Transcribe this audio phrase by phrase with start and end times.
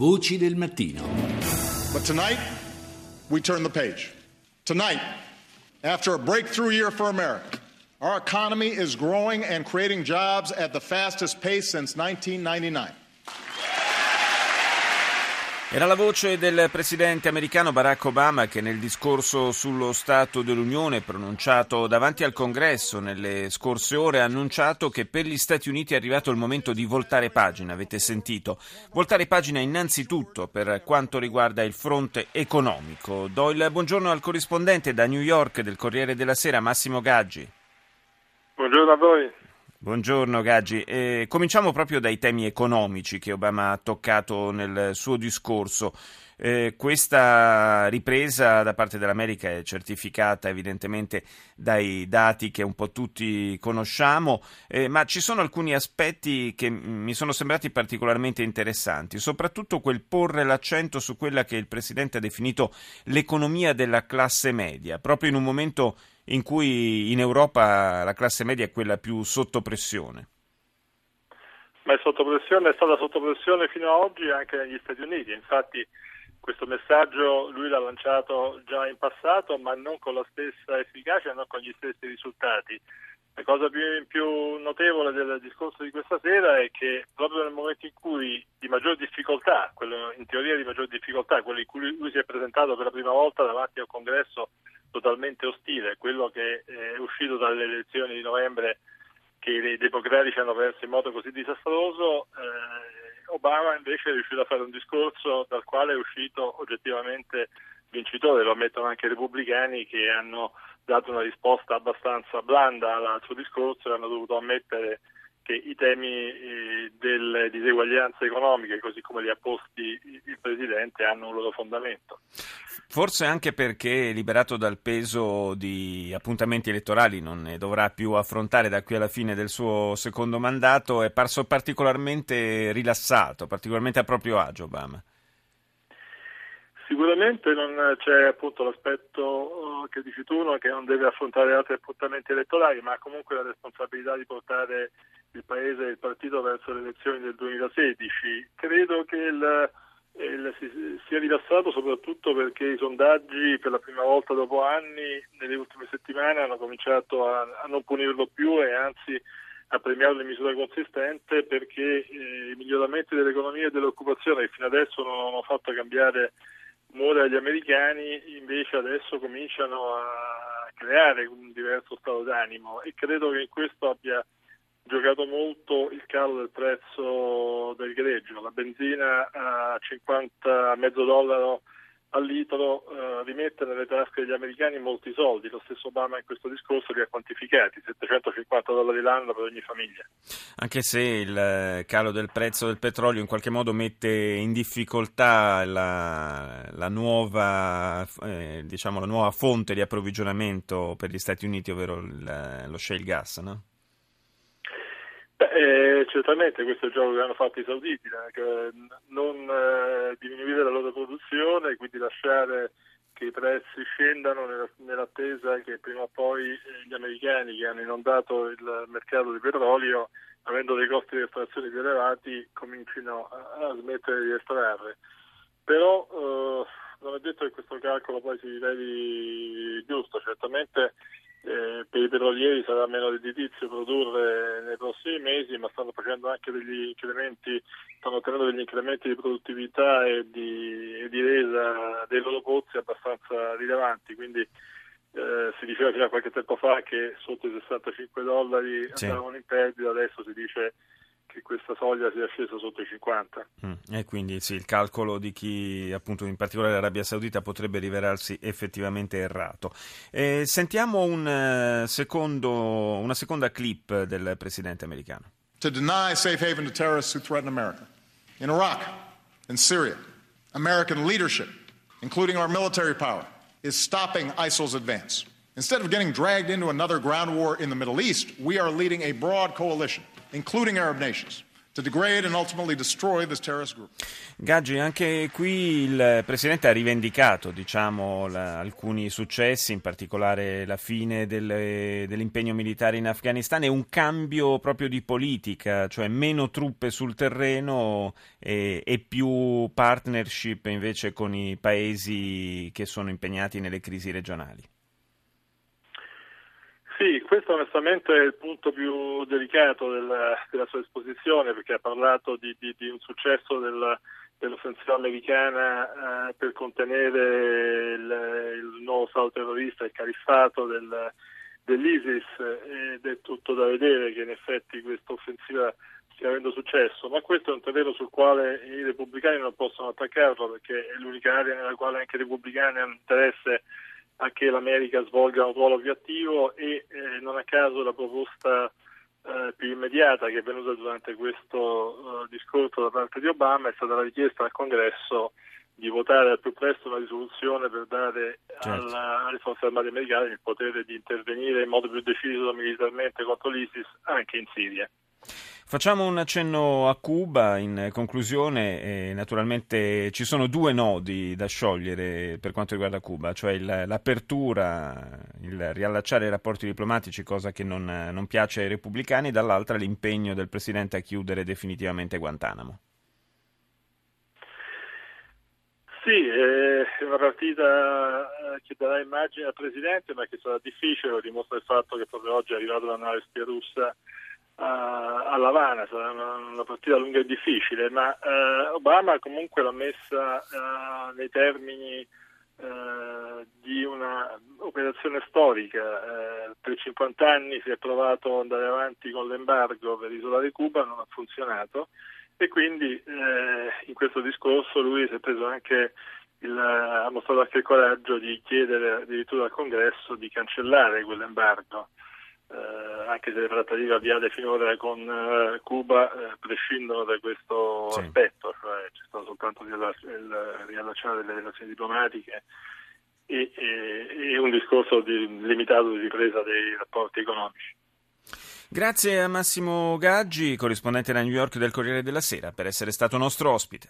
[0.00, 1.02] Voci del mattino.
[1.92, 2.38] But tonight,
[3.28, 4.14] we turn the page.
[4.64, 4.98] Tonight,
[5.84, 7.58] after a breakthrough year for America,
[8.00, 12.90] our economy is growing and creating jobs at the fastest pace since 1999.
[15.72, 21.86] Era la voce del presidente americano Barack Obama che nel discorso sullo Stato dell'Unione pronunciato
[21.86, 26.32] davanti al Congresso nelle scorse ore ha annunciato che per gli Stati Uniti è arrivato
[26.32, 28.58] il momento di voltare pagina, avete sentito.
[28.90, 33.28] Voltare pagina innanzitutto per quanto riguarda il fronte economico.
[33.32, 37.48] Do il buongiorno al corrispondente da New York del Corriere della Sera, Massimo Gaggi.
[38.56, 39.39] Buongiorno a voi.
[39.82, 45.94] Buongiorno Gaggi, eh, cominciamo proprio dai temi economici che Obama ha toccato nel suo discorso.
[46.36, 51.22] Eh, questa ripresa da parte dell'America è certificata evidentemente
[51.54, 57.14] dai dati che un po' tutti conosciamo, eh, ma ci sono alcuni aspetti che mi
[57.14, 62.74] sono sembrati particolarmente interessanti, soprattutto quel porre l'accento su quella che il Presidente ha definito
[63.04, 65.96] l'economia della classe media, proprio in un momento
[66.30, 70.28] in cui in Europa la classe media è quella più sotto pressione.
[71.82, 75.86] È sotto pressione, è stata sotto pressione fino ad oggi anche negli Stati Uniti, infatti
[76.38, 81.44] questo messaggio lui l'ha lanciato già in passato, ma non con la stessa efficacia non
[81.48, 82.80] con gli stessi risultati.
[83.34, 87.86] La cosa più, più, notevole del discorso di questa sera è che proprio nel momento
[87.86, 92.10] in cui di maggior difficoltà, quello, in teoria di maggior difficoltà, quello in cui lui
[92.10, 94.50] si è presentato per la prima volta davanti al congresso
[94.90, 98.80] totalmente ostile, quello che è uscito dalle elezioni di novembre
[99.38, 103.00] che i democratici hanno perso in modo così disastroso, eh,
[103.32, 107.48] Obama invece è riuscito a fare un discorso dal quale è uscito oggettivamente
[107.88, 110.52] vincitore, lo ammettono anche i repubblicani che hanno
[110.84, 115.00] dato una risposta abbastanza blanda al suo discorso e hanno dovuto ammettere
[115.50, 121.28] che i temi eh, delle diseguaglianze economiche, così come li ha posti il Presidente, hanno
[121.28, 122.20] un loro fondamento.
[122.88, 128.82] Forse anche perché, liberato dal peso di appuntamenti elettorali, non ne dovrà più affrontare da
[128.84, 134.64] qui alla fine del suo secondo mandato, è parso particolarmente rilassato, particolarmente a proprio agio
[134.64, 135.02] Obama.
[136.86, 141.74] Sicuramente non c'è appunto l'aspetto uh, che dici tu, no, che non deve affrontare altri
[141.74, 144.90] appuntamenti elettorali, ma comunque la responsabilità di portare
[145.32, 148.50] il Paese e il partito verso le elezioni del 2016.
[148.54, 149.70] Credo che il,
[150.18, 155.54] il, si, sia rilassato soprattutto perché i sondaggi per la prima volta dopo anni, nelle
[155.54, 159.20] ultime settimane, hanno cominciato a, a non punirlo più e anzi
[159.72, 165.02] a premiarlo in misura consistente perché eh, i miglioramenti dell'economia e dell'occupazione che fino adesso
[165.02, 166.32] non hanno fatto cambiare
[166.92, 173.46] umore agli americani invece adesso cominciano a creare un diverso stato d'animo e credo che
[173.48, 174.24] questo abbia
[174.82, 181.62] giocato molto il calo del prezzo del greggio, la benzina a 50 a mezzo dollaro
[182.10, 186.48] al litro eh, rimette nelle tasche degli americani molti soldi, lo stesso Obama in questo
[186.48, 190.04] discorso li ha quantificati, 750 dollari l'anno per ogni famiglia.
[190.56, 195.64] Anche se il eh, calo del prezzo del petrolio in qualche modo mette in difficoltà
[195.64, 201.98] la, la, nuova, eh, diciamo, la nuova fonte di approvvigionamento per gli Stati Uniti, ovvero
[201.98, 203.62] il, lo shale gas, no?
[205.52, 208.70] Eh, certamente questo è il gioco che hanno fatto i sauditi, eh,
[209.08, 212.70] non eh, diminuire la loro produzione, quindi lasciare
[213.12, 214.46] che i prezzi scendano
[214.76, 220.10] nell'attesa che prima o poi eh, gli americani che hanno inondato il mercato di petrolio,
[220.44, 224.98] avendo dei costi di estrazione più elevati, comincino a, a smettere di estrarre.
[225.64, 226.66] Però eh,
[227.00, 230.94] non è detto che questo calcolo poi si riveli giusto, certamente
[232.20, 237.62] petrolieri sarà meno redditizio produrre nei prossimi mesi, ma stanno facendo anche degli incrementi,
[237.98, 243.56] stanno ottenendo degli incrementi di produttività e di, e di resa dei loro pozzi abbastanza
[243.56, 244.14] rilevanti.
[244.14, 249.06] Quindi eh, si diceva fino a qualche tempo fa che sotto i 65 dollari sì.
[249.06, 250.74] andavano in perdita, adesso si dice
[251.32, 253.46] che questa soglia sia scesa sotto i 50.
[253.66, 258.38] Mm, e quindi sì, il calcolo di chi, appunto, in particolare l'Arabia Saudita potrebbe rivelarsi
[258.40, 259.72] effettivamente errato.
[260.10, 265.30] Eh, sentiamo un, uh, secondo, una seconda clip del presidente americano.
[265.58, 267.86] To deny safe haven to terrorists who threaten America.
[268.38, 268.80] In Iraq
[269.48, 269.96] and Syria,
[270.52, 271.48] American leadership,
[272.00, 273.26] including our military power,
[273.62, 275.26] is stopping ISIL's advance.
[275.56, 279.02] Instead of getting dragged into another ground war in the Middle East, we are leading
[279.02, 281.44] a broad coalition including Arab nations.
[284.36, 291.26] Gaggi, anche qui il Presidente ha rivendicato diciamo, la, alcuni successi, in particolare la fine
[291.26, 297.14] del, dell'impegno militare in Afghanistan e un cambio proprio di politica, cioè meno truppe sul
[297.14, 304.62] terreno e, e più partnership invece con i paesi che sono impegnati nelle crisi regionali.
[307.00, 312.36] Sì, questo onestamente è il punto più delicato della, della sua esposizione perché ha parlato
[312.36, 313.98] di, di, di un successo del,
[314.36, 321.10] dell'offensiva americana eh, per contenere il, il, nuovo Stato terrorista, il califfato del,
[321.64, 322.26] dell'ISIS
[322.68, 325.74] ed è tutto da vedere che in effetti questa offensiva
[326.12, 330.50] stia avendo successo, ma questo è un terreno sul quale i repubblicani non possono attaccarlo
[330.50, 333.62] perché è l'unica area nella quale anche i repubblicani hanno interesse
[334.22, 338.70] a che l'America svolga un ruolo più attivo e eh, non a caso la proposta
[339.22, 343.72] eh, più immediata che è venuta durante questo uh, discorso da parte di Obama è
[343.76, 345.32] stata la richiesta al Congresso
[345.74, 348.68] di votare al più presto una risoluzione per dare certo.
[348.68, 353.50] alla, alle forze armate americane il potere di intervenire in modo più deciso militarmente contro
[353.50, 354.88] l'ISIS anche in Siria.
[355.70, 358.82] Facciamo un accenno a Cuba in conclusione.
[358.82, 365.20] Eh, naturalmente ci sono due nodi da sciogliere per quanto riguarda Cuba, cioè il, l'apertura,
[365.42, 370.48] il riallacciare i rapporti diplomatici, cosa che non, non piace ai repubblicani, dall'altra l'impegno del
[370.48, 372.78] Presidente a chiudere definitivamente Guantanamo.
[376.02, 381.20] Sì, è una partita eh, che darà immagine al Presidente, ma che sarà difficile, lo
[381.20, 383.94] dimostra il fatto che proprio oggi è arrivata la nave spia russa
[384.62, 391.12] a Lavana, sarà una, partita lunga e difficile, ma eh, Obama comunque l'ha messa eh,
[391.14, 392.06] nei termini
[392.56, 395.80] eh, di un'operazione storica.
[395.80, 400.84] Eh, per 50 anni si è provato ad andare avanti con l'embargo per isolare Cuba,
[400.84, 401.88] non ha funzionato
[402.36, 405.92] e quindi eh, in questo discorso lui si è preso anche
[406.38, 411.88] il, ha mostrato anche il coraggio di chiedere addirittura al congresso di cancellare quell'embargo
[412.50, 418.00] eh, anche se le trattative avviate finora con eh, Cuba eh, prescindono da questo sì.
[418.00, 422.42] aspetto, cioè c'è stato soltanto il, il riallacciare delle relazioni diplomatiche
[423.26, 427.76] e, e, e un discorso di, limitato di ripresa dei rapporti economici.
[428.68, 433.16] Grazie a Massimo Gaggi, corrispondente da New York del Corriere della Sera, per essere stato
[433.16, 433.88] nostro ospite.